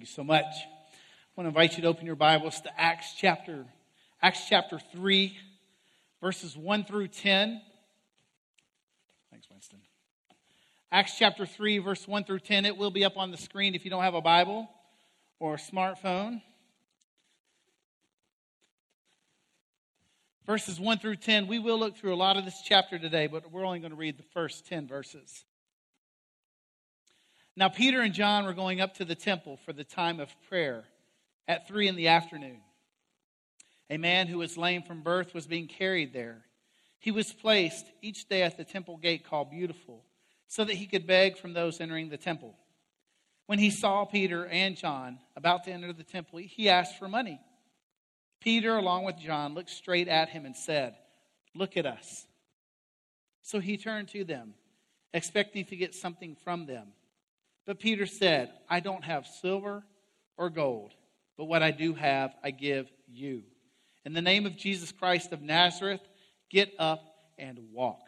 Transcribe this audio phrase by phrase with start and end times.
[0.00, 0.46] Thank you so much.
[0.46, 3.66] I want to invite you to open your Bibles to Acts chapter,
[4.22, 5.36] Acts chapter 3,
[6.22, 7.60] verses 1 through 10.
[9.30, 9.80] Thanks, Winston.
[10.90, 12.64] Acts chapter 3, verse 1 through 10.
[12.64, 14.70] It will be up on the screen if you don't have a Bible
[15.38, 16.40] or a smartphone.
[20.46, 21.46] Verses 1 through 10.
[21.46, 23.98] We will look through a lot of this chapter today, but we're only going to
[23.98, 25.44] read the first 10 verses.
[27.56, 30.84] Now, Peter and John were going up to the temple for the time of prayer
[31.48, 32.60] at three in the afternoon.
[33.90, 36.44] A man who was lame from birth was being carried there.
[37.00, 40.04] He was placed each day at the temple gate called Beautiful,
[40.46, 42.54] so that he could beg from those entering the temple.
[43.46, 47.40] When he saw Peter and John about to enter the temple, he asked for money.
[48.40, 50.94] Peter, along with John, looked straight at him and said,
[51.54, 52.26] Look at us.
[53.42, 54.54] So he turned to them,
[55.12, 56.92] expecting to get something from them.
[57.70, 59.84] But Peter said, I don't have silver
[60.36, 60.92] or gold,
[61.38, 63.44] but what I do have, I give you.
[64.04, 66.00] In the name of Jesus Christ of Nazareth,
[66.50, 67.00] get up
[67.38, 68.00] and walk.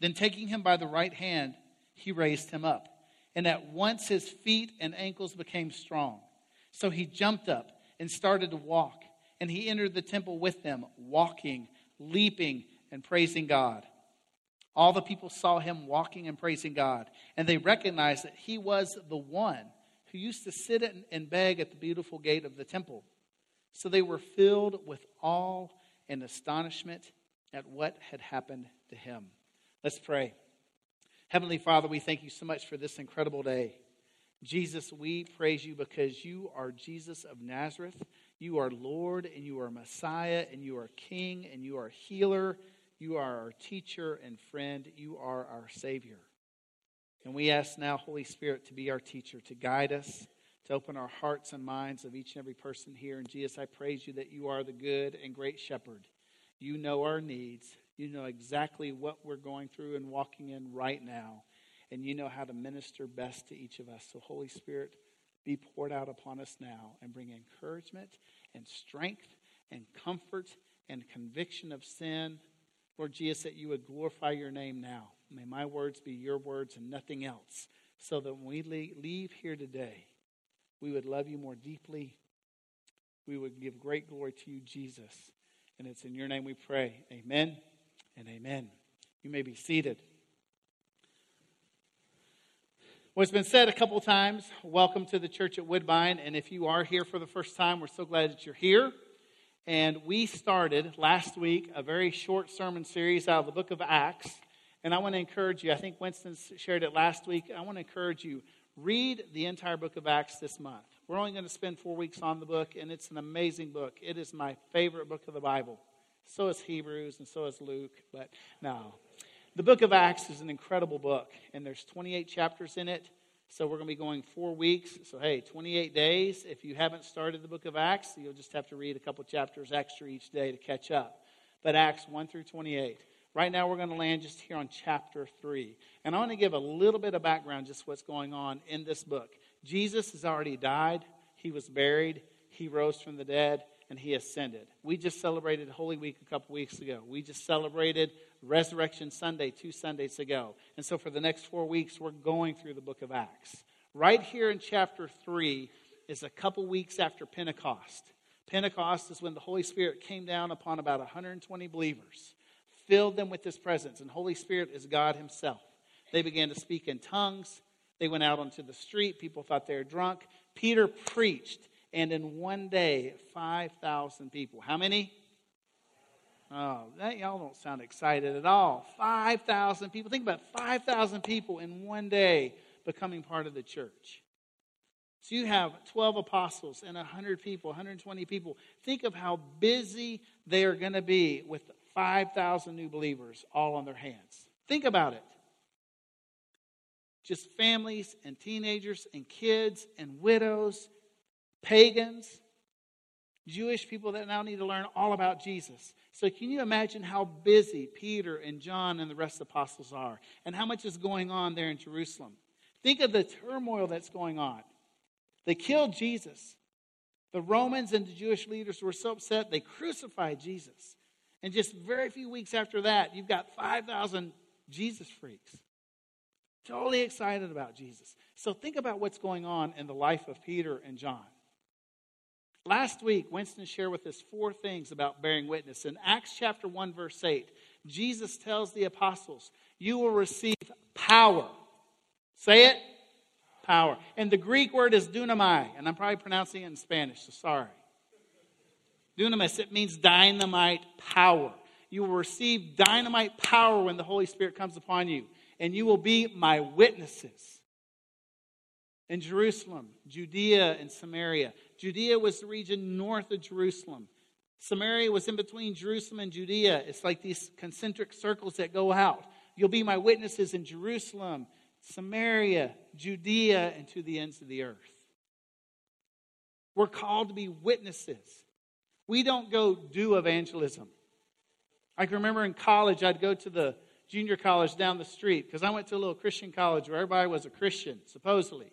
[0.00, 1.54] Then, taking him by the right hand,
[1.94, 2.86] he raised him up.
[3.34, 6.20] And at once his feet and ankles became strong.
[6.70, 9.04] So he jumped up and started to walk.
[9.40, 11.66] And he entered the temple with them, walking,
[11.98, 13.86] leaping, and praising God.
[14.76, 18.96] All the people saw him walking and praising God, and they recognized that he was
[19.08, 19.64] the one
[20.12, 23.04] who used to sit and beg at the beautiful gate of the temple.
[23.72, 25.68] So they were filled with awe
[26.08, 27.12] and astonishment
[27.52, 29.26] at what had happened to him.
[29.82, 30.34] Let's pray.
[31.28, 33.76] Heavenly Father, we thank you so much for this incredible day.
[34.42, 38.02] Jesus, we praise you because you are Jesus of Nazareth.
[38.38, 42.56] You are Lord, and you are Messiah, and you are King, and you are healer
[43.00, 44.86] you are our teacher and friend.
[44.94, 46.18] You are our Savior.
[47.24, 50.26] And we ask now, Holy Spirit, to be our teacher, to guide us,
[50.66, 53.18] to open our hearts and minds of each and every person here.
[53.18, 56.06] And Jesus, I praise you that you are the good and great shepherd.
[56.58, 57.74] You know our needs.
[57.96, 61.44] You know exactly what we're going through and walking in right now.
[61.90, 64.06] And you know how to minister best to each of us.
[64.12, 64.90] So, Holy Spirit,
[65.46, 68.18] be poured out upon us now and bring encouragement
[68.54, 69.26] and strength
[69.72, 70.50] and comfort
[70.90, 72.38] and conviction of sin
[72.98, 75.08] Lord Jesus, that you would glorify your name now.
[75.30, 77.68] May my words be your words and nothing else,
[77.98, 80.06] so that when we leave here today,
[80.80, 82.16] we would love you more deeply.
[83.26, 85.12] We would give great glory to you, Jesus.
[85.78, 87.04] And it's in your name we pray.
[87.12, 87.56] Amen
[88.16, 88.70] and amen.
[89.22, 90.02] You may be seated.
[93.14, 96.18] What's been said a couple times, welcome to the church at Woodbine.
[96.18, 98.92] And if you are here for the first time, we're so glad that you're here.
[99.66, 103.82] And we started last week a very short sermon series out of the book of
[103.82, 104.30] Acts.
[104.82, 107.44] And I want to encourage you, I think Winston shared it last week.
[107.54, 108.42] I want to encourage you,
[108.76, 110.86] read the entire book of Acts this month.
[111.06, 113.98] We're only going to spend four weeks on the book, and it's an amazing book.
[114.00, 115.78] It is my favorite book of the Bible.
[116.24, 118.30] So is Hebrews, and so is Luke, but
[118.62, 118.94] no.
[119.56, 123.10] The book of Acts is an incredible book, and there's 28 chapters in it.
[123.52, 124.96] So we're going to be going four weeks.
[125.10, 126.44] So, hey, 28 days.
[126.48, 129.24] If you haven't started the book of Acts, you'll just have to read a couple
[129.24, 131.24] chapters extra each day to catch up.
[131.64, 132.98] But Acts 1 through 28.
[133.34, 135.76] Right now, we're going to land just here on chapter 3.
[136.04, 138.84] And I want to give a little bit of background, just what's going on in
[138.84, 139.30] this book.
[139.64, 144.68] Jesus has already died, he was buried, he rose from the dead, and he ascended.
[144.84, 147.00] We just celebrated Holy Week a couple weeks ago.
[147.06, 148.12] We just celebrated
[148.42, 150.54] Resurrection Sunday two Sundays ago.
[150.76, 153.64] And so for the next four weeks, we're going through the book of Acts.
[153.92, 155.70] Right here in chapter 3
[156.08, 158.04] is a couple weeks after Pentecost.
[158.50, 162.34] Pentecost is when the Holy Spirit came down upon about 120 believers,
[162.86, 165.60] filled them with His presence, and Holy Spirit is God Himself.
[166.12, 167.60] They began to speak in tongues.
[168.00, 169.18] They went out onto the street.
[169.20, 170.20] People thought they were drunk.
[170.54, 171.60] Peter preached,
[171.92, 174.60] and in one day, 5,000 people.
[174.60, 175.12] How many?
[176.52, 178.84] Oh, that, y'all don't sound excited at all.
[178.98, 180.10] 5,000 people.
[180.10, 184.22] Think about 5,000 people in one day becoming part of the church.
[185.22, 188.56] So you have 12 apostles and 100 people, 120 people.
[188.84, 191.62] Think of how busy they are going to be with
[191.94, 194.46] 5,000 new believers all on their hands.
[194.66, 195.22] Think about it.
[197.22, 200.88] Just families and teenagers and kids and widows,
[201.62, 202.28] pagans,
[203.46, 205.92] Jewish people that now need to learn all about Jesus.
[206.20, 209.90] So, can you imagine how busy Peter and John and the rest of the apostles
[209.90, 212.34] are, and how much is going on there in Jerusalem?
[212.82, 214.60] Think of the turmoil that's going on.
[215.46, 216.56] They killed Jesus.
[217.32, 220.94] The Romans and the Jewish leaders were so upset they crucified Jesus.
[221.42, 224.32] And just very few weeks after that, you've got 5,000
[224.68, 225.56] Jesus freaks.
[226.66, 228.14] Totally excited about Jesus.
[228.34, 231.24] So think about what's going on in the life of Peter and John.
[232.66, 235.86] Last week, Winston shared with us four things about bearing witness.
[235.86, 237.50] In Acts chapter 1, verse 8,
[237.86, 240.56] Jesus tells the apostles, You will receive
[240.94, 241.48] power.
[242.36, 242.76] Say it
[243.64, 243.96] power.
[244.16, 247.68] And the Greek word is dunamai, and I'm probably pronouncing it in Spanish, so sorry.
[249.18, 251.54] Dunamis, it means dynamite power.
[251.88, 255.24] You will receive dynamite power when the Holy Spirit comes upon you,
[255.58, 257.60] and you will be my witnesses.
[259.08, 261.52] In Jerusalem, Judea, and Samaria.
[261.80, 264.06] Judea was the region north of Jerusalem.
[264.58, 266.82] Samaria was in between Jerusalem and Judea.
[266.86, 269.24] It's like these concentric circles that go out.
[269.56, 271.46] You'll be my witnesses in Jerusalem,
[271.80, 274.76] Samaria, Judea, and to the ends of the earth.
[276.74, 278.44] We're called to be witnesses.
[279.06, 280.88] We don't go do evangelism.
[281.96, 283.74] I can remember in college, I'd go to the
[284.06, 287.26] junior college down the street because I went to a little Christian college where everybody
[287.26, 288.70] was a Christian, supposedly.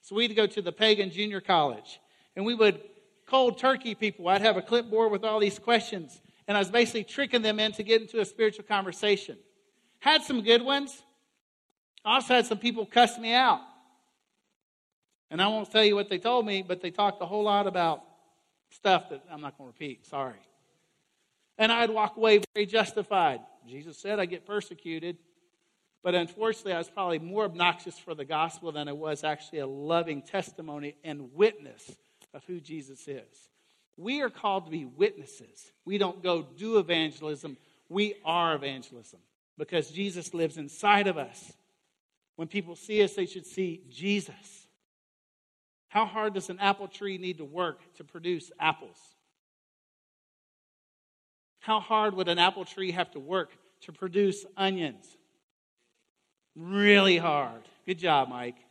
[0.00, 2.00] So we'd go to the pagan junior college
[2.36, 2.80] and we would
[3.26, 4.28] cold turkey people.
[4.28, 7.72] I'd have a clipboard with all these questions and I was basically tricking them in
[7.72, 9.36] to get into a spiritual conversation.
[9.98, 11.02] Had some good ones,
[12.04, 13.60] also had some people cuss me out.
[15.30, 17.66] And I won't tell you what they told me, but they talked a whole lot
[17.66, 18.04] about
[18.70, 20.06] stuff that I'm not going to repeat.
[20.06, 20.38] Sorry.
[21.58, 23.40] And I'd walk away very justified.
[23.66, 25.16] Jesus said I get persecuted.
[26.04, 29.66] But unfortunately, I was probably more obnoxious for the gospel than I was actually a
[29.66, 31.96] loving testimony and witness
[32.36, 33.48] of who Jesus is.
[33.96, 35.72] We are called to be witnesses.
[35.86, 37.56] We don't go do evangelism,
[37.88, 39.20] we are evangelism
[39.58, 41.52] because Jesus lives inside of us.
[42.36, 44.66] When people see us, they should see Jesus.
[45.88, 48.98] How hard does an apple tree need to work to produce apples?
[51.60, 53.50] How hard would an apple tree have to work
[53.82, 55.06] to produce onions?
[56.54, 57.62] Really hard.
[57.86, 58.65] Good job, Mike.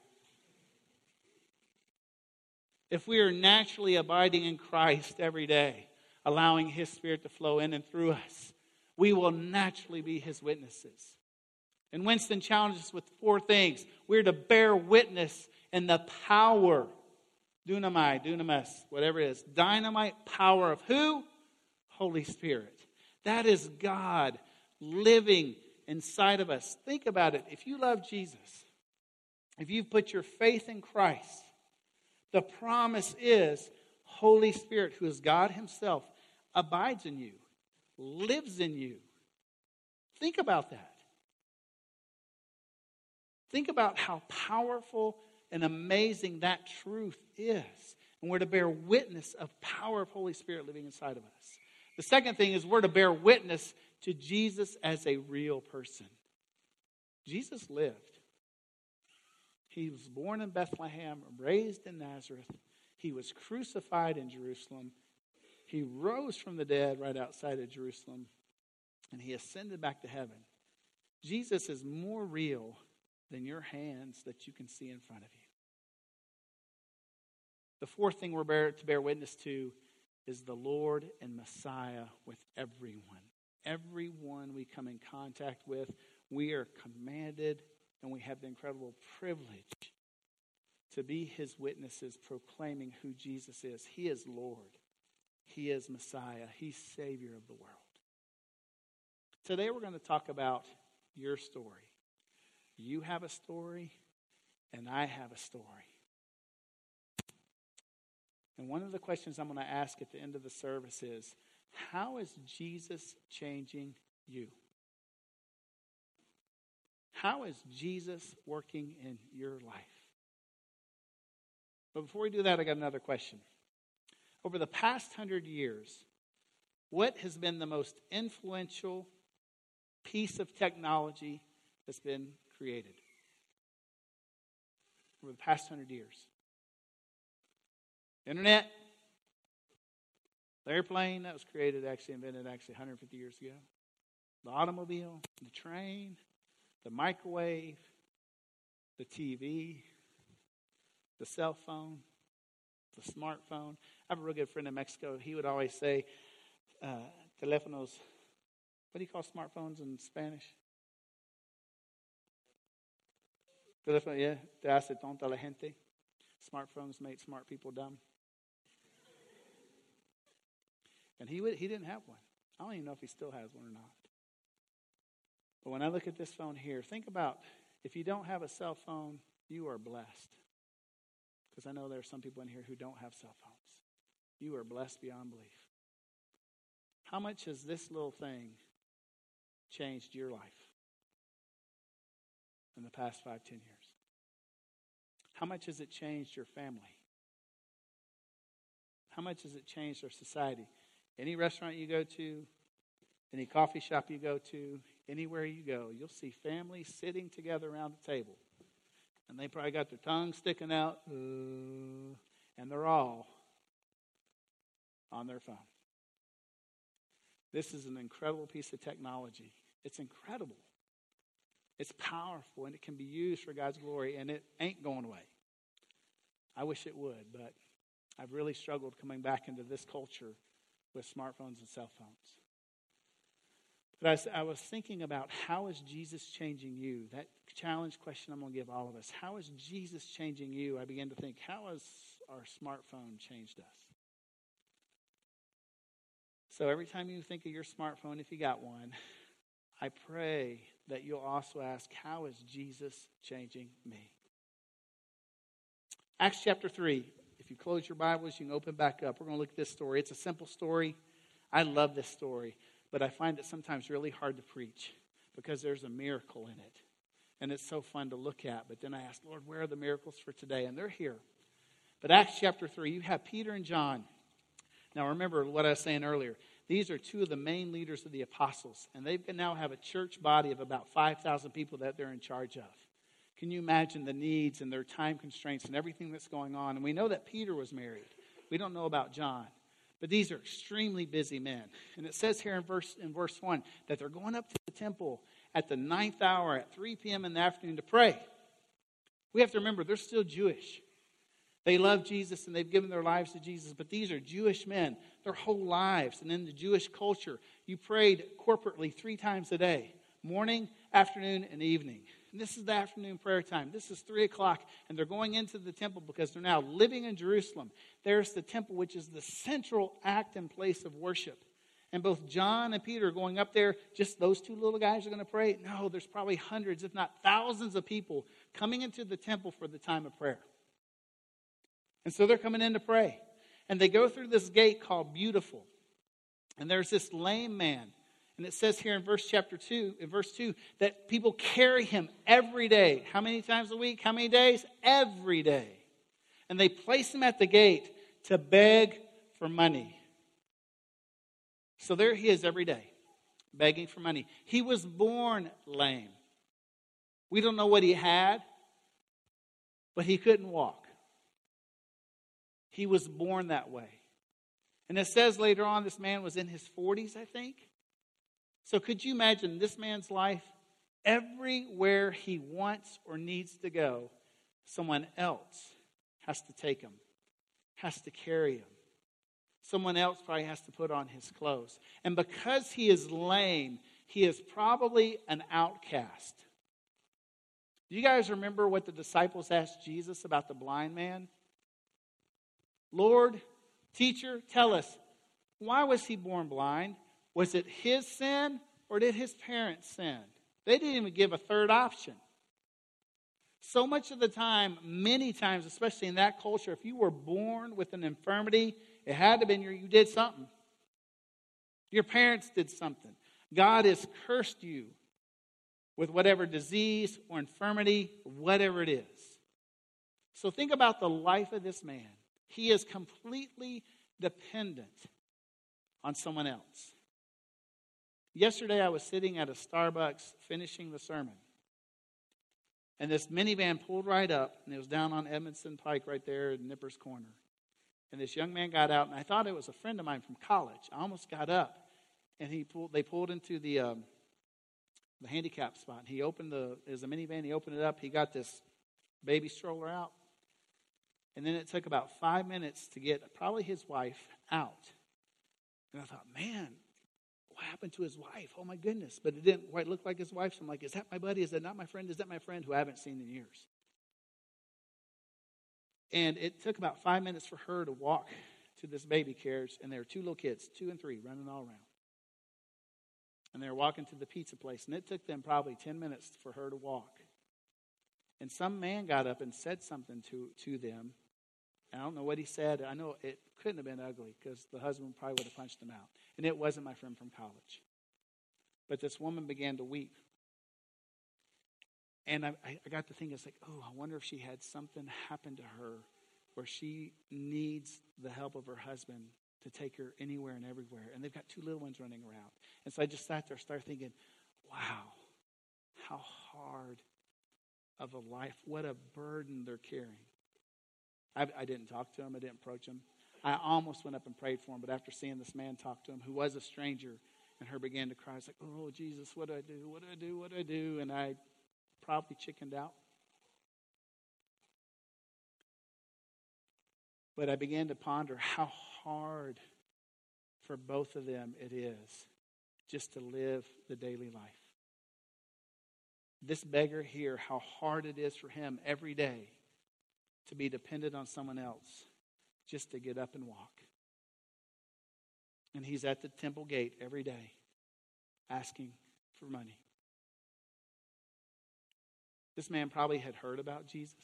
[2.91, 5.87] If we are naturally abiding in Christ every day,
[6.25, 8.53] allowing His Spirit to flow in and through us,
[8.97, 11.15] we will naturally be His witnesses.
[11.91, 13.85] And Winston challenges us with four things.
[14.07, 16.87] We're to bear witness in the power,
[17.67, 21.23] dunamai, dunamis, whatever it is, dynamite power of who?
[21.87, 22.77] Holy Spirit.
[23.23, 24.37] That is God
[24.79, 25.55] living
[25.87, 26.77] inside of us.
[26.85, 27.45] Think about it.
[27.49, 28.65] If you love Jesus,
[29.57, 31.44] if you've put your faith in Christ,
[32.35, 33.71] the promise is
[34.03, 36.03] Holy Spirit, who is God Himself,
[36.53, 37.31] abides in you,
[37.97, 38.97] lives in you.
[40.19, 40.91] Think about that.
[43.53, 45.15] Think about how powerful
[45.49, 47.63] and amazing that truth is.
[48.21, 51.57] And we're to bear witness of power of Holy Spirit living inside of us.
[51.95, 56.07] The second thing is we're to bear witness to Jesus as a real person.
[57.25, 58.14] Jesus lived.
[59.75, 62.49] He was born in Bethlehem, raised in Nazareth.
[62.95, 64.91] He was crucified in Jerusalem.
[65.65, 68.27] He rose from the dead right outside of Jerusalem.
[69.11, 70.37] And he ascended back to heaven.
[71.21, 72.77] Jesus is more real
[73.31, 75.47] than your hands that you can see in front of you.
[77.81, 79.73] The fourth thing we're bear, to bear witness to
[80.25, 83.19] is the Lord and Messiah with everyone.
[83.65, 85.91] Everyone we come in contact with,
[86.29, 87.61] we are commanded
[88.05, 89.91] and we have the incredible privilege
[90.93, 93.83] to be his witnesses proclaiming who Jesus is.
[93.83, 94.77] He is Lord,
[95.43, 97.71] he is Messiah, he's Savior of the world.
[99.43, 100.65] Today we're going to talk about
[101.15, 101.81] your story.
[102.77, 103.91] You have a story,
[104.71, 105.63] and I have a story.
[108.59, 111.01] And one of the questions I'm going to ask at the end of the service
[111.01, 111.33] is
[111.91, 113.95] How is Jesus changing
[114.27, 114.49] you?
[117.15, 119.83] How is Jesus working in your life?
[121.93, 123.39] But before we do that, I got another question.
[124.43, 126.03] Over the past hundred years,
[126.89, 129.07] what has been the most influential
[130.03, 131.41] piece of technology
[131.85, 132.93] that's been created
[135.23, 136.15] over the past hundred years.
[138.27, 138.67] Internet,
[140.65, 143.53] the airplane that was created, actually invented actually 150 years ago.
[144.43, 146.17] The automobile, the train,
[146.85, 147.77] the microwave,
[148.97, 149.81] the TV,
[151.19, 151.97] the cell phone,
[152.95, 153.75] the smartphone.
[154.07, 155.17] I have a real good friend in Mexico.
[155.19, 156.05] He would always say,
[156.81, 157.09] uh,
[157.43, 157.89] teléfonos.
[158.91, 160.53] What do you call smartphones in Spanish?
[163.85, 165.73] Teléfono, yeah, te hace tonta la gente.
[166.53, 167.97] Smartphones make smart people dumb.
[171.19, 172.17] And he, would, he didn't have one.
[172.59, 174.04] I don't even know if he still has one or not.
[175.65, 177.39] But when I look at this phone here, think about
[177.83, 179.17] if you don't have a cell phone,
[179.49, 180.29] you are blessed.
[181.49, 183.55] Because I know there are some people in here who don't have cell phones.
[184.39, 185.57] You are blessed beyond belief.
[187.03, 188.49] How much has this little thing
[189.71, 190.39] changed your life
[192.77, 193.89] in the past five, ten years?
[195.33, 196.81] How much has it changed your family?
[199.09, 200.67] How much has it changed our society?
[201.17, 202.43] Any restaurant you go to,
[203.33, 204.79] any coffee shop you go to,
[205.09, 208.37] anywhere you go, you'll see families sitting together around the table.
[209.29, 212.15] And they probably got their tongues sticking out, uh,
[212.57, 213.27] and they're all
[215.11, 215.57] on their phone.
[217.53, 219.53] This is an incredible piece of technology.
[219.83, 220.57] It's incredible.
[221.79, 225.23] It's powerful, and it can be used for God's glory, and it ain't going away.
[226.55, 227.53] I wish it would, but
[228.19, 230.35] I've really struggled coming back into this culture
[230.93, 232.35] with smartphones and cell phones.
[234.01, 237.05] But I, I was thinking about how is Jesus changing you?
[237.13, 239.11] That challenge question I'm going to give all of us.
[239.21, 240.77] How is Jesus changing you?
[240.77, 241.81] I began to think, how has
[242.29, 243.65] our smartphone changed us?
[246.49, 248.91] So every time you think of your smartphone, if you got one,
[249.81, 254.09] I pray that you'll also ask, how is Jesus changing me?
[256.19, 257.05] Acts chapter 3.
[257.39, 259.19] If you close your Bibles, you can open back up.
[259.19, 259.99] We're going to look at this story.
[259.99, 260.95] It's a simple story.
[261.51, 262.55] I love this story,
[262.95, 264.93] but I find it sometimes really hard to preach
[265.35, 266.79] because there's a miracle in it.
[267.41, 268.69] And it's so fun to look at.
[268.69, 270.63] But then I ask, Lord, where are the miracles for today?
[270.63, 271.17] And they're here.
[272.01, 274.05] But Acts chapter 3, you have Peter and John.
[274.95, 276.37] Now, remember what I was saying earlier.
[276.69, 279.75] These are two of the main leaders of the apostles, and they now have a
[279.75, 282.63] church body of about 5,000 people that they're in charge of.
[283.37, 286.77] Can you imagine the needs and their time constraints and everything that's going on?
[286.77, 288.07] And we know that Peter was married.
[288.49, 289.47] We don't know about John.
[290.01, 291.63] But these are extremely busy men.
[291.97, 294.71] And it says here in verse, in verse 1 that they're going up to the
[294.71, 295.21] temple
[295.53, 297.25] at the ninth hour at 3 p.m.
[297.25, 298.19] in the afternoon to pray.
[299.33, 300.81] We have to remember they're still Jewish.
[301.65, 304.97] They love Jesus and they've given their lives to Jesus, but these are Jewish men,
[305.23, 306.21] their whole lives.
[306.21, 311.61] And in the Jewish culture, you prayed corporately three times a day morning, afternoon, and
[311.61, 312.01] evening.
[312.35, 313.69] And this is the afternoon prayer time.
[313.71, 317.15] This is 3 o'clock, and they're going into the temple because they're now living in
[317.15, 317.71] Jerusalem.
[318.03, 321.41] There's the temple, which is the central act and place of worship.
[321.93, 323.77] And both John and Peter are going up there.
[323.95, 325.57] Just those two little guys are going to pray?
[325.63, 329.79] No, there's probably hundreds, if not thousands, of people coming into the temple for the
[329.79, 330.39] time of prayer.
[332.03, 333.17] And so they're coming in to pray.
[333.69, 335.63] And they go through this gate called Beautiful.
[336.57, 337.93] And there's this lame man
[338.37, 342.09] and it says here in verse chapter 2, in verse 2, that people carry him
[342.27, 343.05] every day.
[343.13, 344.01] How many times a week?
[344.01, 344.65] How many days?
[344.83, 345.69] Every day.
[346.49, 347.89] And they place him at the gate
[348.25, 348.99] to beg
[349.39, 349.97] for money.
[351.77, 352.83] So there he is every day,
[353.53, 354.27] begging for money.
[354.43, 356.09] He was born lame.
[357.29, 358.41] We don't know what he had,
[359.95, 360.83] but he couldn't walk.
[362.69, 363.89] He was born that way.
[364.89, 367.55] And it says later on, this man was in his 40s, I think.
[368.65, 370.43] So could you imagine this man's life?
[371.05, 374.09] Everywhere he wants or needs to go,
[374.65, 375.75] someone else
[376.25, 376.93] has to take him,
[377.75, 378.65] has to carry him.
[379.61, 381.79] Someone else probably has to put on his clothes.
[382.03, 386.35] And because he is lame, he is probably an outcast.
[387.89, 391.27] Do you guys remember what the disciples asked Jesus about the blind man?
[392.91, 393.39] Lord,
[393.95, 394.87] teacher, tell us,
[395.59, 396.95] why was he born blind?
[397.35, 400.17] Was it his sin or did his parents sin?
[400.65, 402.15] They didn't even give a third option.
[403.61, 407.75] So much of the time, many times, especially in that culture, if you were born
[407.75, 408.75] with an infirmity,
[409.05, 410.47] it had to have been your, you did something.
[411.91, 413.11] Your parents did something.
[413.53, 414.85] God has cursed you
[415.97, 419.03] with whatever disease or infirmity, whatever it is.
[420.33, 422.07] So think about the life of this man.
[422.47, 423.83] He is completely
[424.19, 424.87] dependent
[426.03, 426.94] on someone else.
[428.37, 431.35] Yesterday, I was sitting at a Starbucks finishing the sermon.
[432.99, 436.51] And this minivan pulled right up, and it was down on Edmondson Pike right there
[436.51, 437.33] in Nippers Corner.
[438.11, 440.19] And this young man got out, and I thought it was a friend of mine
[440.19, 440.89] from college.
[440.91, 441.87] I almost got up,
[442.41, 444.03] and he pulled, they pulled into the, um,
[445.21, 445.99] the handicap spot.
[445.99, 448.61] And He opened the, it was a minivan, he opened it up, he got this
[449.23, 450.11] baby stroller out.
[451.37, 454.19] And then it took about five minutes to get probably his wife
[454.51, 454.91] out.
[455.93, 456.67] And I thought, man,
[457.55, 458.51] what happened to his wife?
[458.57, 459.19] Oh my goodness.
[459.23, 460.53] But it didn't quite look like his wife.
[460.53, 461.41] So I'm like, is that my buddy?
[461.41, 462.09] Is that not my friend?
[462.09, 463.65] Is that my friend who I haven't seen in years?
[466.11, 468.29] And it took about five minutes for her to walk
[468.81, 471.59] to this baby carriage, and there were two little kids, two and three, running all
[471.61, 471.79] around.
[473.53, 476.31] And they were walking to the pizza place, and it took them probably 10 minutes
[476.43, 477.19] for her to walk
[478.41, 481.11] And some man got up and said something to, to them.
[481.91, 482.83] And I don't know what he said.
[482.87, 485.91] I know it couldn't have been ugly because the husband probably would have punched him
[485.91, 486.07] out.
[486.37, 487.81] And it wasn't my friend from college.
[488.89, 490.11] But this woman began to weep.
[492.27, 495.07] And I, I got to think, it's like, oh, I wonder if she had something
[495.29, 495.99] happen to her
[496.55, 499.25] where she needs the help of her husband
[499.63, 501.09] to take her anywhere and everywhere.
[501.13, 502.49] And they've got two little ones running around.
[502.85, 504.11] And so I just sat there, started thinking,
[504.71, 505.03] wow,
[506.07, 507.01] how hard
[507.99, 510.17] of a life, what a burden they're carrying.
[511.35, 513.01] I, I didn't talk to him, I didn't approach him.
[513.43, 516.11] I almost went up and prayed for him, but after seeing this man talk to
[516.11, 517.19] him, who was a stranger,
[517.59, 519.87] and her began to cry, I was like, oh, Jesus, what do I do?
[519.87, 520.39] What do I do?
[520.39, 520.99] What do I do?
[520.99, 521.35] And I
[522.03, 522.93] probably chickened out.
[527.37, 528.71] But I began to ponder how
[529.03, 529.59] hard
[530.65, 532.25] for both of them it is
[532.89, 534.41] just to live the daily life.
[536.41, 539.49] This beggar here, how hard it is for him every day
[540.47, 542.05] to be dependent on someone else
[542.67, 543.81] just to get up and walk.
[545.75, 547.53] And he's at the temple gate every day
[548.49, 548.91] asking
[549.39, 549.77] for money.
[552.55, 554.15] This man probably had heard about Jesus.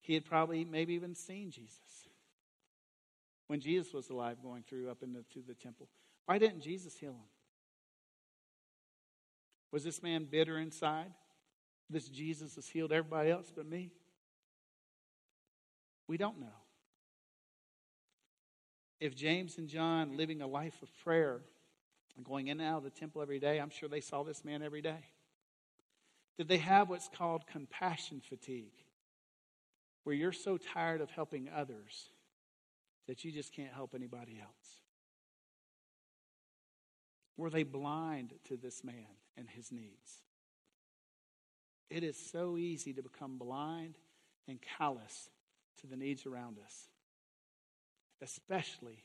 [0.00, 2.08] He had probably maybe even seen Jesus
[3.46, 5.88] when Jesus was alive going through up into the temple.
[6.26, 7.28] Why didn't Jesus heal him?
[9.70, 11.12] Was this man bitter inside?
[11.88, 13.92] This Jesus has healed everybody else but me?
[16.06, 16.46] We don't know.
[19.00, 21.40] If James and John living a life of prayer
[22.16, 24.44] and going in and out of the temple every day, I'm sure they saw this
[24.44, 25.04] man every day.
[26.38, 28.72] Did they have what's called compassion fatigue?
[30.04, 32.10] Where you're so tired of helping others
[33.06, 34.80] that you just can't help anybody else?
[37.36, 39.06] Were they blind to this man
[39.36, 40.22] and his needs?
[41.90, 43.96] It is so easy to become blind
[44.48, 45.28] and callous
[45.80, 46.88] to the needs around us,
[48.20, 49.04] especially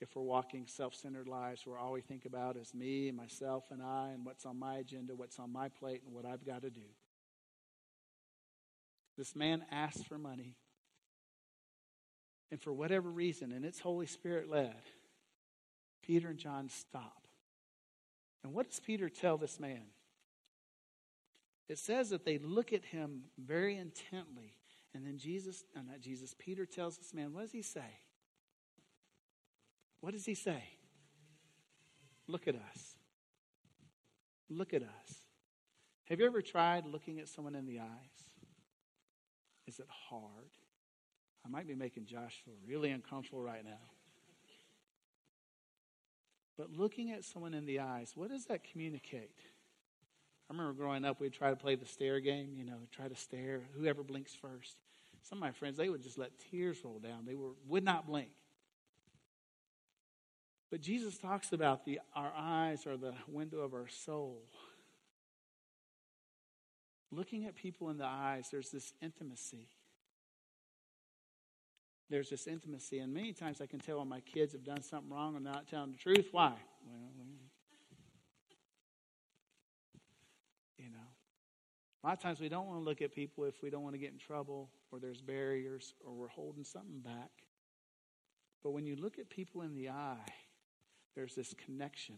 [0.00, 3.64] if we're walking self centered lives where all we think about is me and myself
[3.70, 6.62] and I and what's on my agenda, what's on my plate, and what I've got
[6.62, 6.80] to do.
[9.16, 10.56] This man asked for money.
[12.50, 14.76] And for whatever reason, and it's Holy Spirit led,
[16.02, 17.26] Peter and John stop.
[18.44, 19.82] And what does Peter tell this man?
[21.68, 24.52] It says that they look at him very intently.
[24.94, 27.98] And then Jesus, uh, not Jesus, Peter tells this man, what does he say?
[30.00, 30.62] What does he say?
[32.28, 32.94] Look at us.
[34.48, 35.16] Look at us.
[36.04, 37.88] Have you ever tried looking at someone in the eyes?
[39.66, 40.50] Is it hard?
[41.44, 43.80] I might be making Josh feel really uncomfortable right now.
[46.56, 49.38] But looking at someone in the eyes, what does that communicate?
[50.48, 53.16] I remember growing up, we'd try to play the stare game, you know, try to
[53.16, 54.76] stare, whoever blinks first.
[55.24, 57.24] Some of my friends, they would just let tears roll down.
[57.26, 58.28] They were, would not blink.
[60.70, 64.42] But Jesus talks about the, our eyes are the window of our soul.
[67.10, 69.68] Looking at people in the eyes, there's this intimacy.
[72.10, 72.98] There's this intimacy.
[72.98, 75.68] And many times I can tell when my kids have done something wrong and not
[75.68, 76.28] telling the truth.
[76.32, 76.52] Why?
[76.86, 77.10] Well,
[80.76, 80.98] you know.
[82.04, 83.94] A lot of times we don't want to look at people if we don't want
[83.94, 87.30] to get in trouble or there's barriers or we're holding something back.
[88.62, 90.34] But when you look at people in the eye,
[91.16, 92.16] there's this connection.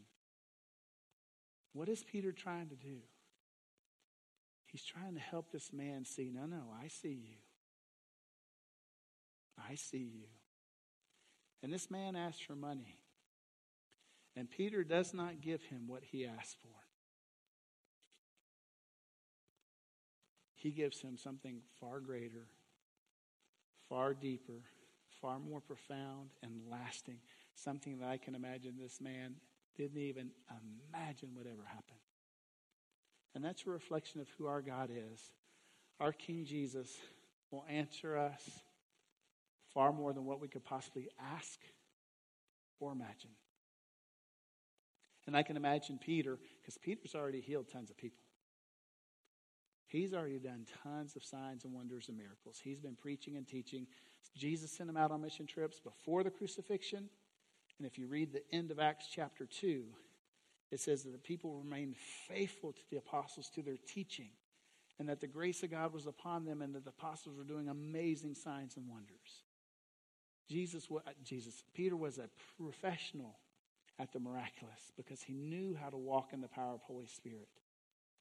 [1.72, 2.96] What is Peter trying to do?
[4.66, 7.37] He's trying to help this man see no, no, I see you.
[9.70, 10.27] I see you.
[11.62, 12.99] And this man asks for money.
[14.35, 16.86] And Peter does not give him what he asked for.
[20.57, 22.49] He gives him something far greater,
[23.88, 24.62] far deeper,
[25.21, 27.19] far more profound and lasting
[27.55, 29.35] something that I can imagine this man
[29.77, 30.31] didn't even
[30.90, 31.97] imagine would ever happen.
[33.35, 35.21] And that's a reflection of who our God is.
[36.01, 36.97] Our King Jesus
[37.51, 38.42] will answer us
[39.75, 41.59] far more than what we could possibly ask
[42.81, 43.31] or imagine.
[45.27, 48.26] And I can imagine Peter, because Peter's already healed tons of people.
[49.97, 52.61] He's already done tons of signs and wonders and miracles.
[52.63, 53.87] He's been preaching and teaching.
[54.37, 57.09] Jesus sent him out on mission trips before the crucifixion
[57.79, 59.85] and if you read the end of Acts chapter 2,
[60.73, 64.31] it says that the people remained faithful to the apostles, to their teaching,
[64.99, 67.69] and that the grace of God was upon them, and that the apostles were doing
[67.69, 69.45] amazing signs and wonders.
[70.49, 70.89] Jesus,
[71.23, 73.37] Jesus, Peter was a professional
[73.99, 77.49] at the miraculous because he knew how to walk in the power of Holy Spirit,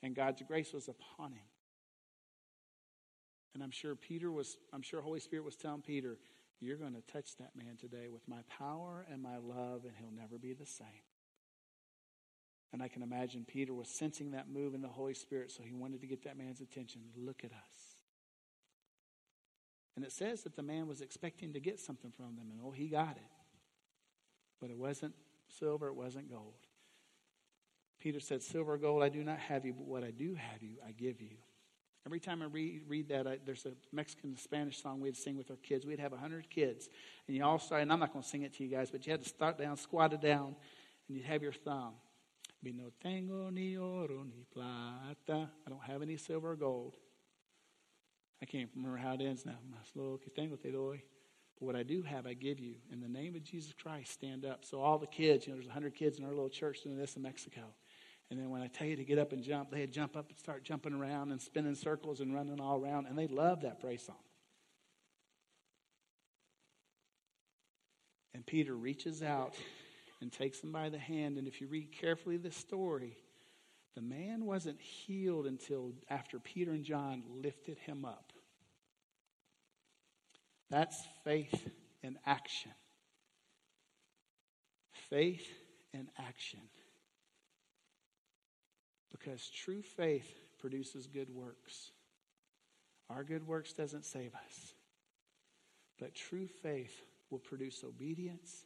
[0.03, 1.47] and God's grace was upon him.
[3.55, 6.17] And I'm sure Peter was, I'm sure Holy Spirit was telling Peter,
[6.59, 10.11] You're going to touch that man today with my power and my love, and he'll
[10.11, 10.87] never be the same.
[12.73, 15.73] And I can imagine Peter was sensing that move in the Holy Spirit, so he
[15.73, 17.01] wanted to get that man's attention.
[17.15, 17.95] Look at us.
[19.95, 22.71] And it says that the man was expecting to get something from them, and oh,
[22.71, 23.31] he got it.
[24.59, 25.13] But it wasn't
[25.47, 26.67] silver, it wasn't gold.
[28.01, 30.61] Peter said, Silver or gold I do not have you, but what I do have
[30.61, 31.37] you, I give you.
[32.05, 35.49] Every time I read, read that, I, there's a Mexican Spanish song we'd sing with
[35.49, 35.85] our kids.
[35.85, 36.87] We'd have 100 kids.
[37.27, 39.07] And you all started, and I'm not going to sing it to you guys, but
[39.07, 40.55] you had to start down, squat it down,
[41.07, 41.93] and you'd have your thumb.
[42.63, 45.49] Be no tengo ni oro ni plata.
[45.65, 46.95] I don't have any silver or gold.
[48.41, 49.57] I can't remember how it ends now.
[49.69, 51.01] Mas que tengo te doy.
[51.59, 52.75] But what I do have, I give you.
[52.91, 54.65] In the name of Jesus Christ, stand up.
[54.65, 57.15] So all the kids, you know, there's 100 kids in our little church doing this
[57.15, 57.61] in Mexico.
[58.31, 60.37] And then when I tell you to get up and jump, they'd jump up and
[60.37, 63.05] start jumping around and spinning circles and running all around.
[63.07, 64.15] And they love that praise song.
[68.33, 69.55] And Peter reaches out
[70.21, 71.37] and takes him by the hand.
[71.37, 73.15] And if you read carefully the story,
[73.95, 78.33] the man wasn't healed until after Peter and John lifted him up.
[80.69, 81.69] That's faith
[82.03, 82.71] in action.
[85.09, 85.47] Faith
[85.93, 86.59] in action.
[89.25, 91.91] Because true faith produces good works.
[93.09, 94.73] Our good works doesn't save us.
[95.99, 98.65] But true faith will produce obedience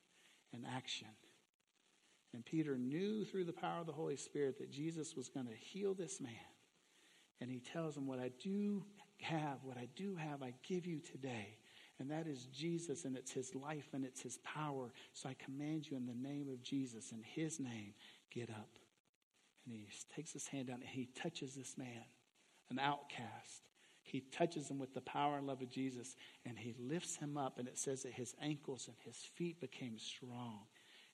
[0.54, 1.08] and action.
[2.34, 5.56] And Peter knew through the power of the Holy Spirit that Jesus was going to
[5.56, 6.34] heal this man.
[7.39, 8.84] And he tells him, What I do
[9.22, 11.58] have, what I do have, I give you today.
[12.00, 14.91] And that is Jesus, and it's his life and it's his power.
[15.13, 17.93] So I command you in the name of Jesus, in his name,
[18.32, 18.79] get up.
[19.65, 22.04] And he takes his hand down and he touches this man,
[22.69, 23.63] an outcast.
[24.02, 27.60] He touches him with the power and love of Jesus, and he lifts him up.
[27.60, 30.62] And it says that his ankles and his feet became strong.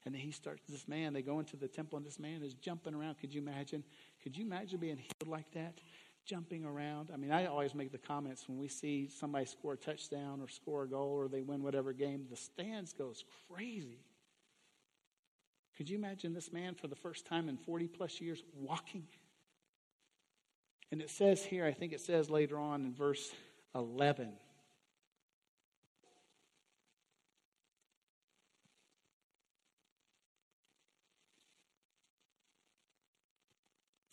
[0.06, 2.54] And then he starts, this man, they go into the temple, and this man is
[2.54, 3.16] jumping around.
[3.20, 3.84] Could you imagine?
[4.24, 5.80] Could you imagine being healed like that?
[6.26, 7.10] Jumping around.
[7.14, 10.48] I mean, I always make the comments when we see somebody score a touchdown or
[10.48, 14.06] score a goal or they win whatever game, the stands goes crazy.
[15.78, 19.08] Could you imagine this man for the first time in 40 plus years walking?
[20.92, 23.34] And it says here, I think it says later on in verse
[23.74, 24.32] 11,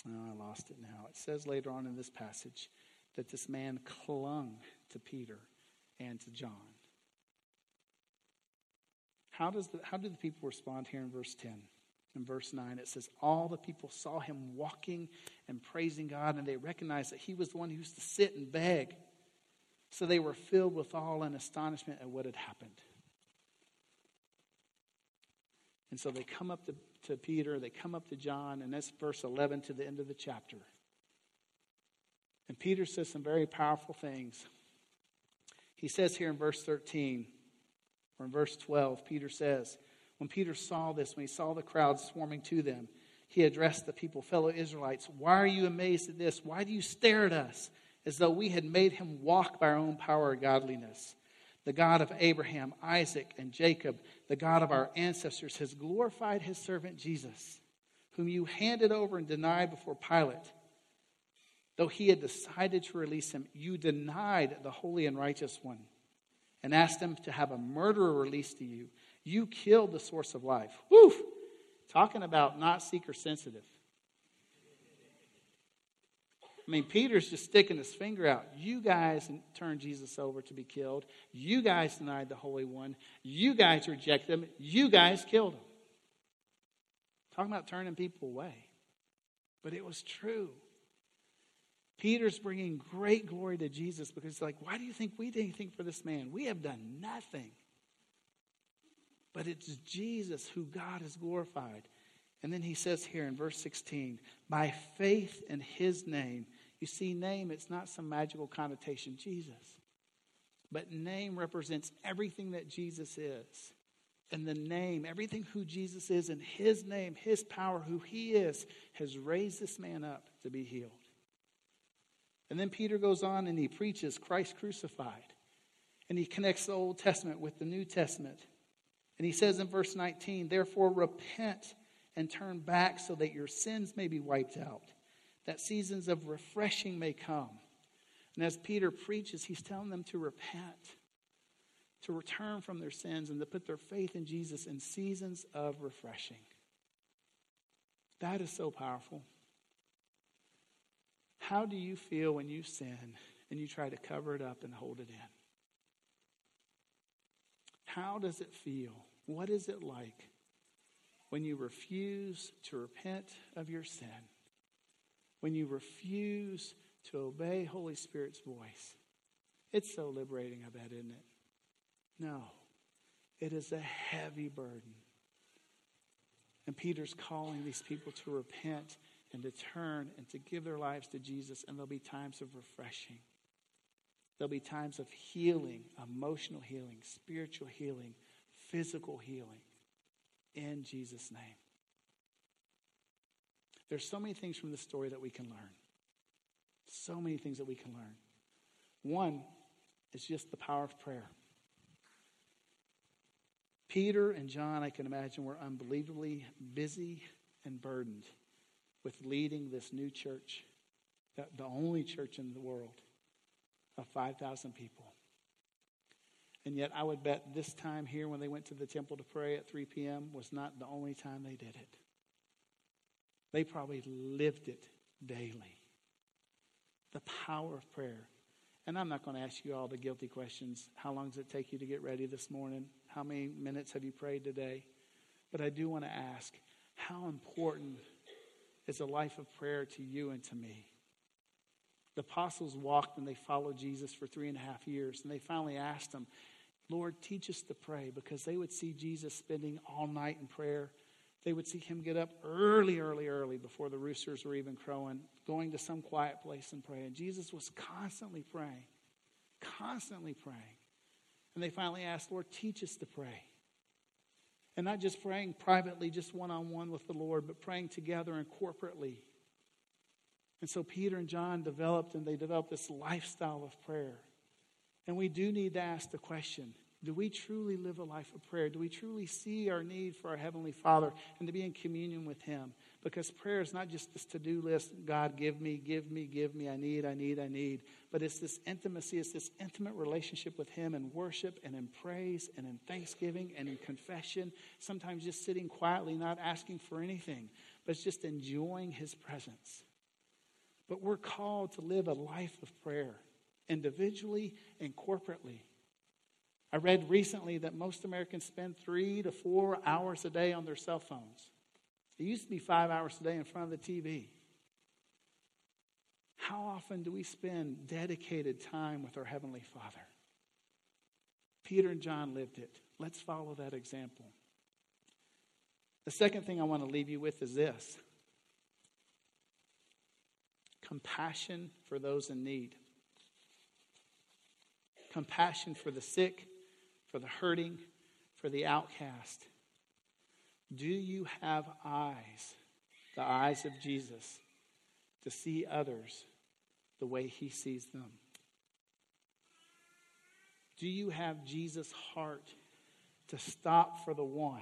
[0.04, 1.06] Oh, I lost it now.
[1.08, 2.68] It says later on in this passage
[3.16, 4.56] that this man clung
[4.90, 5.38] to Peter
[6.00, 6.50] and to John.
[9.42, 11.52] How, does the, how do the people respond here in verse 10?
[12.14, 15.08] In verse 9, it says, All the people saw him walking
[15.48, 18.36] and praising God, and they recognized that he was the one who used to sit
[18.36, 18.94] and beg.
[19.90, 22.70] So they were filled with awe and astonishment at what had happened.
[25.90, 26.74] And so they come up to
[27.08, 30.08] to Peter, they come up to John, and that's verse 11 to the end of
[30.08, 30.58] the chapter.
[32.48, 34.46] And Peter says some very powerful things.
[35.74, 37.26] He says here in verse 13,
[38.24, 39.78] in verse 12, Peter says,
[40.18, 42.88] When Peter saw this, when he saw the crowd swarming to them,
[43.28, 46.44] he addressed the people, fellow Israelites, Why are you amazed at this?
[46.44, 47.70] Why do you stare at us
[48.04, 51.14] as though we had made him walk by our own power or godliness?
[51.64, 56.58] the God of Abraham, Isaac, and Jacob, the God of our ancestors, has glorified his
[56.58, 57.60] servant Jesus,
[58.16, 60.52] whom you handed over and denied before Pilate.
[61.76, 65.78] Though he had decided to release him, you denied the holy and righteous one
[66.62, 68.88] and asked them to have a murderer released to you.
[69.24, 70.72] You killed the source of life.
[70.90, 71.12] Woo!
[71.88, 73.64] Talking about not seeker sensitive.
[76.66, 78.46] I mean, Peter's just sticking his finger out.
[78.56, 81.04] You guys turned Jesus over to be killed.
[81.32, 82.94] You guys denied the Holy One.
[83.22, 84.46] You guys rejected him.
[84.58, 85.60] You guys killed him.
[87.34, 88.54] Talking about turning people away.
[89.64, 90.50] But it was true.
[91.98, 95.40] Peter's bringing great glory to Jesus because, he's like, why do you think we did
[95.40, 96.30] anything for this man?
[96.32, 97.50] We have done nothing.
[99.32, 101.88] But it's Jesus who God has glorified.
[102.42, 104.18] And then he says here in verse 16,
[104.50, 106.46] by faith in his name.
[106.80, 109.78] You see, name, it's not some magical connotation, Jesus.
[110.72, 113.72] But name represents everything that Jesus is.
[114.32, 118.66] And the name, everything who Jesus is, and his name, his power, who he is,
[118.94, 120.90] has raised this man up to be healed.
[122.52, 125.32] And then Peter goes on and he preaches Christ crucified.
[126.10, 128.40] And he connects the Old Testament with the New Testament.
[129.18, 131.74] And he says in verse 19, Therefore repent
[132.14, 134.82] and turn back so that your sins may be wiped out,
[135.46, 137.48] that seasons of refreshing may come,
[138.36, 140.96] And as Peter preaches, he's telling them to repent,
[142.02, 145.80] to return from their sins, and to put their faith in Jesus in seasons of
[145.80, 146.44] refreshing.
[148.20, 149.22] That is so powerful.
[151.48, 153.16] How do you feel when you sin
[153.50, 155.28] and you try to cover it up and hold it in?
[157.84, 158.92] How does it feel?
[159.26, 160.28] What is it like
[161.30, 163.26] when you refuse to repent
[163.56, 164.06] of your sin?
[165.40, 166.74] When you refuse
[167.10, 168.94] to obey Holy Spirit's voice?
[169.72, 171.24] It's so liberating, I bet, isn't it?
[172.20, 172.44] No,
[173.40, 174.94] it is a heavy burden.
[176.68, 178.96] And Peter's calling these people to repent
[179.32, 182.54] and to turn and to give their lives to Jesus, and there'll be times of
[182.54, 183.18] refreshing.
[184.38, 188.14] There'll be times of healing, emotional healing, spiritual healing,
[188.70, 189.60] physical healing
[190.54, 191.56] in Jesus' name.
[193.88, 195.70] There's so many things from this story that we can learn.
[196.88, 198.16] So many things that we can learn.
[199.02, 199.42] One
[200.12, 201.30] is just the power of prayer.
[203.88, 207.22] Peter and John, I can imagine, were unbelievably busy
[207.64, 208.24] and burdened
[209.04, 210.64] with leading this new church,
[211.36, 213.00] the only church in the world
[213.98, 215.12] of 5,000 people.
[216.64, 219.24] And yet, I would bet this time here when they went to the temple to
[219.24, 220.28] pray at 3 p.m.
[220.32, 221.88] was not the only time they did it.
[223.52, 224.84] They probably lived it
[225.24, 225.76] daily.
[227.12, 228.28] The power of prayer.
[228.86, 230.88] And I'm not going to ask you all the guilty questions.
[230.94, 232.86] How long does it take you to get ready this morning?
[233.08, 234.84] How many minutes have you prayed today?
[235.50, 236.54] But I do want to ask
[236.94, 237.98] how important
[238.86, 240.86] is a life of prayer to you and to me?
[242.14, 245.38] The apostles walked and they followed Jesus for three and a half years, and they
[245.38, 246.26] finally asked him,
[246.90, 250.90] Lord, teach us to pray, because they would see Jesus spending all night in prayer.
[251.44, 255.20] They would see him get up early, early, early before the roosters were even crowing,
[255.46, 257.02] going to some quiet place and pray.
[257.04, 258.84] And Jesus was constantly praying,
[259.78, 260.76] constantly praying.
[261.54, 263.42] And they finally asked, Lord, teach us to pray.
[264.76, 268.34] And not just praying privately, just one on one with the Lord, but praying together
[268.34, 269.16] and corporately.
[270.60, 274.18] And so Peter and John developed and they developed this lifestyle of prayer.
[275.06, 278.48] And we do need to ask the question do we truly live a life of
[278.48, 278.68] prayer?
[278.68, 282.24] Do we truly see our need for our Heavenly Father and to be in communion
[282.24, 282.72] with Him?
[283.02, 286.54] Because prayer is not just this to do list God, give me, give me, give
[286.54, 287.80] me, I need, I need, I need.
[288.12, 292.48] But it's this intimacy, it's this intimate relationship with Him in worship and in praise
[292.56, 294.52] and in thanksgiving and in confession.
[294.78, 297.50] Sometimes just sitting quietly, not asking for anything,
[297.84, 299.82] but it's just enjoying His presence.
[300.88, 303.16] But we're called to live a life of prayer
[303.68, 305.62] individually and corporately.
[306.72, 310.76] I read recently that most Americans spend three to four hours a day on their
[310.76, 311.50] cell phones.
[312.18, 314.26] It used to be five hours a day in front of the TV.
[316.36, 320.02] How often do we spend dedicated time with our Heavenly Father?
[321.64, 322.74] Peter and John lived it.
[322.98, 324.26] Let's follow that example.
[326.04, 327.96] The second thing I want to leave you with is this
[330.80, 332.74] compassion for those in need
[335.12, 336.48] compassion for the sick,
[337.10, 337.78] for the hurting,
[338.40, 339.46] for the outcast.
[340.74, 342.54] Do you have eyes,
[343.16, 344.38] the eyes of Jesus,
[345.24, 346.24] to see others
[346.98, 348.10] the way he sees them?
[350.78, 352.48] Do you have Jesus' heart
[353.28, 354.60] to stop for the one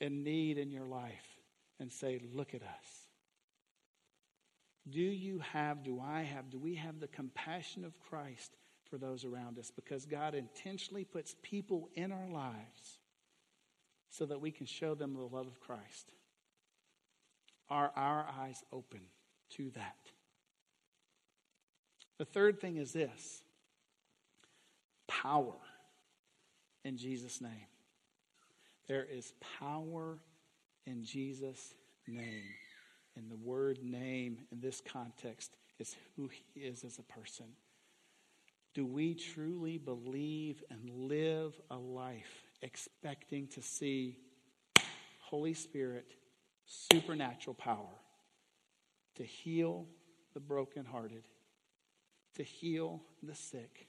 [0.00, 1.38] in need in your life
[1.78, 3.06] and say, Look at us?
[4.88, 8.56] Do you have, do I have, do we have the compassion of Christ
[8.90, 12.98] for those around us because God intentionally puts people in our lives
[14.12, 16.12] so that we can show them the love of Christ.
[17.68, 19.00] Are our eyes open
[19.56, 19.96] to that?
[22.18, 23.42] The third thing is this
[25.08, 25.56] power
[26.84, 27.66] in Jesus' name.
[28.86, 30.18] There is power
[30.86, 31.74] in Jesus'
[32.06, 32.54] name.
[33.16, 37.46] And the word name in this context is who he is as a person.
[38.74, 44.16] Do we truly believe and live a life expecting to see
[45.18, 46.06] Holy Spirit,
[46.66, 47.98] supernatural power
[49.16, 49.86] to heal
[50.34, 51.24] the brokenhearted,
[52.34, 53.88] to heal the sick,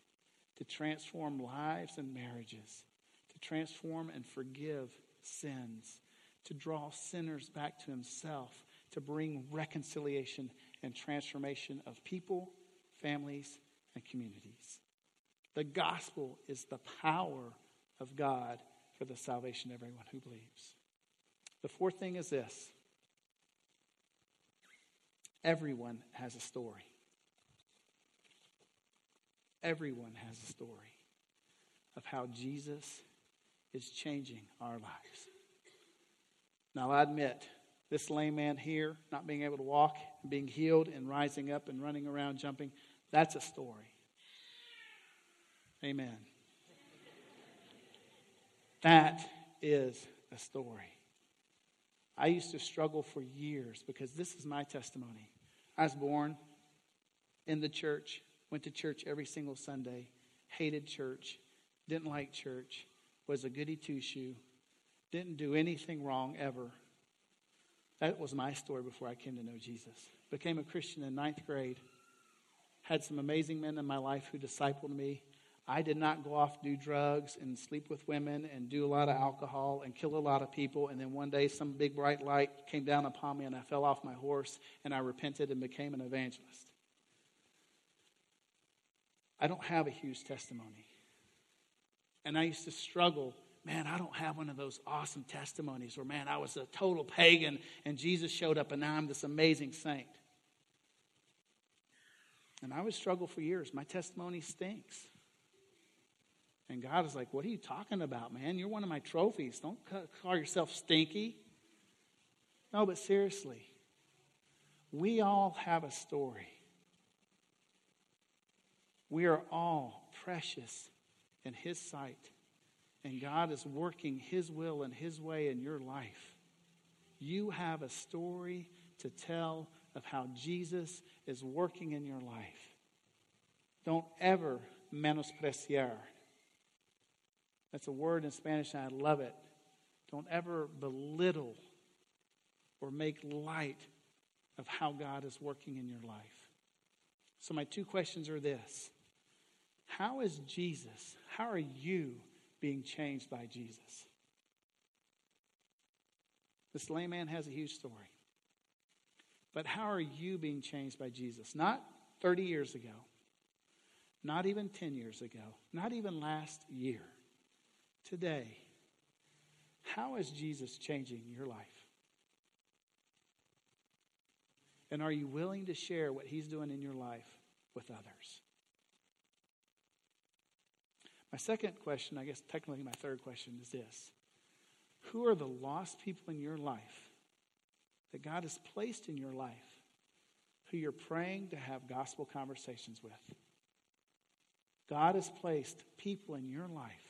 [0.57, 2.83] to transform lives and marriages,
[3.31, 4.89] to transform and forgive
[5.21, 5.99] sins,
[6.43, 8.51] to draw sinners back to Himself,
[8.91, 10.49] to bring reconciliation
[10.81, 12.51] and transformation of people,
[13.01, 13.59] families,
[13.95, 14.79] and communities.
[15.55, 17.53] The gospel is the power
[17.99, 18.59] of God
[18.97, 20.75] for the salvation of everyone who believes.
[21.61, 22.71] The fourth thing is this
[25.43, 26.83] everyone has a story.
[29.61, 30.93] Everyone has a story
[31.95, 33.01] of how Jesus
[33.73, 35.27] is changing our lives.
[36.75, 37.43] Now, I admit,
[37.89, 39.95] this lame man here, not being able to walk,
[40.27, 42.71] being healed, and rising up and running around, jumping,
[43.11, 43.93] that's a story.
[45.85, 46.17] Amen.
[48.83, 49.21] That
[49.61, 50.91] is a story.
[52.17, 55.29] I used to struggle for years because this is my testimony.
[55.77, 56.37] I was born
[57.47, 60.07] in the church, went to church every single Sunday,
[60.47, 61.39] hated church,
[61.87, 62.85] didn't like church,
[63.27, 64.35] was a goody two shoe,
[65.11, 66.69] didn't do anything wrong ever.
[67.99, 69.97] That was my story before I came to know Jesus.
[70.29, 71.79] Became a Christian in ninth grade.
[72.81, 75.21] Had some amazing men in my life who discipled me.
[75.67, 79.07] I did not go off do drugs and sleep with women and do a lot
[79.07, 80.89] of alcohol and kill a lot of people.
[80.89, 83.85] And then one day, some big bright light came down upon me, and I fell
[83.85, 86.71] off my horse and I repented and became an evangelist.
[89.39, 90.85] I don't have a huge testimony.
[92.25, 93.33] And I used to struggle.
[93.65, 97.05] Man, I don't have one of those awesome testimonies where, man, I was a total
[97.05, 100.07] pagan and Jesus showed up and now I'm this amazing saint.
[102.61, 103.73] And I would struggle for years.
[103.73, 105.07] My testimony stinks.
[106.69, 108.57] And God is like, What are you talking about, man?
[108.57, 109.59] You're one of my trophies.
[109.59, 109.79] Don't
[110.21, 111.37] call yourself stinky.
[112.73, 113.69] No, but seriously,
[114.91, 116.47] we all have a story.
[119.09, 120.89] We are all precious
[121.45, 122.29] in His sight.
[123.05, 126.33] And God is working His will and His way in your life.
[127.19, 132.73] You have a story to tell of how Jesus is working in your life.
[133.85, 134.59] Don't ever
[134.93, 135.91] menospreciar.
[137.73, 139.35] That's a word in Spanish, and I love it.
[140.09, 141.55] Don't ever belittle
[142.79, 143.79] or make light
[144.57, 146.15] of how God is working in your life.
[147.41, 148.89] So, my two questions are this
[149.85, 152.13] how is Jesus, how are you
[152.61, 154.05] being changed by Jesus?
[156.73, 158.11] This lame man has a huge story.
[159.53, 161.53] But how are you being changed by Jesus?
[161.53, 161.83] Not
[162.21, 162.89] 30 years ago,
[164.23, 167.01] not even 10 years ago, not even last year.
[168.13, 168.45] Today,
[169.81, 171.57] how is Jesus changing your life?
[174.91, 177.25] And are you willing to share what he's doing in your life
[177.73, 178.41] with others?
[181.31, 184.11] My second question, I guess technically my third question, is this
[185.11, 187.09] Who are the lost people in your life
[188.11, 189.79] that God has placed in your life
[190.69, 193.37] who you're praying to have gospel conversations with?
[194.87, 197.02] God has placed people in your life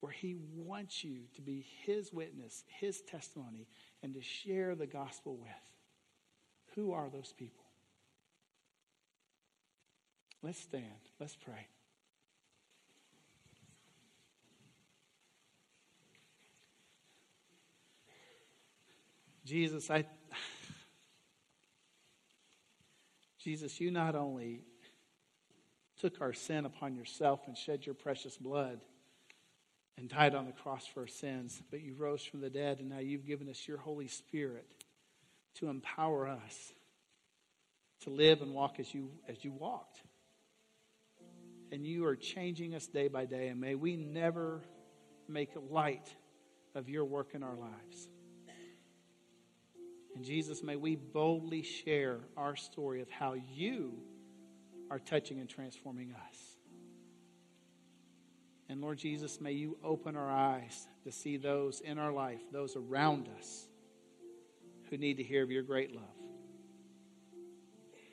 [0.00, 3.68] where He wants you to be His witness, His testimony,
[4.02, 5.50] and to share the gospel with.
[6.74, 7.64] Who are those people?
[10.42, 10.84] Let's stand.
[11.18, 11.66] Let's pray.
[19.44, 20.04] Jesus, I
[23.38, 24.62] Jesus, you not only
[25.98, 28.80] took our sin upon yourself and shed your precious blood
[30.00, 32.88] and died on the cross for our sins, but you rose from the dead and
[32.88, 34.66] now you've given us your Holy Spirit
[35.56, 36.72] to empower us
[38.00, 40.00] to live and walk as you as you walked.
[41.70, 44.62] And you are changing us day by day and may we never
[45.28, 46.08] make light
[46.74, 48.08] of your work in our lives.
[50.16, 53.98] And Jesus, may we boldly share our story of how you
[54.90, 56.49] are touching and transforming us.
[58.70, 62.76] And Lord Jesus, may you open our eyes to see those in our life, those
[62.76, 63.66] around us,
[64.88, 66.04] who need to hear of your great love.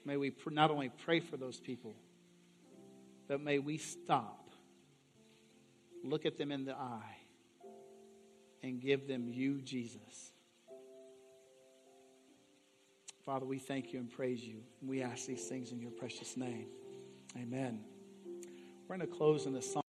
[0.04, 1.94] May we not only pray for those people,
[3.28, 4.50] but may we stop,
[6.04, 7.18] look at them in the eye,
[8.64, 10.32] and give them you, Jesus.
[13.24, 14.62] Father, we thank you and praise you.
[14.82, 16.66] We ask these things in your precious name.
[17.36, 17.82] Amen.
[18.88, 19.84] We're going to close in this song.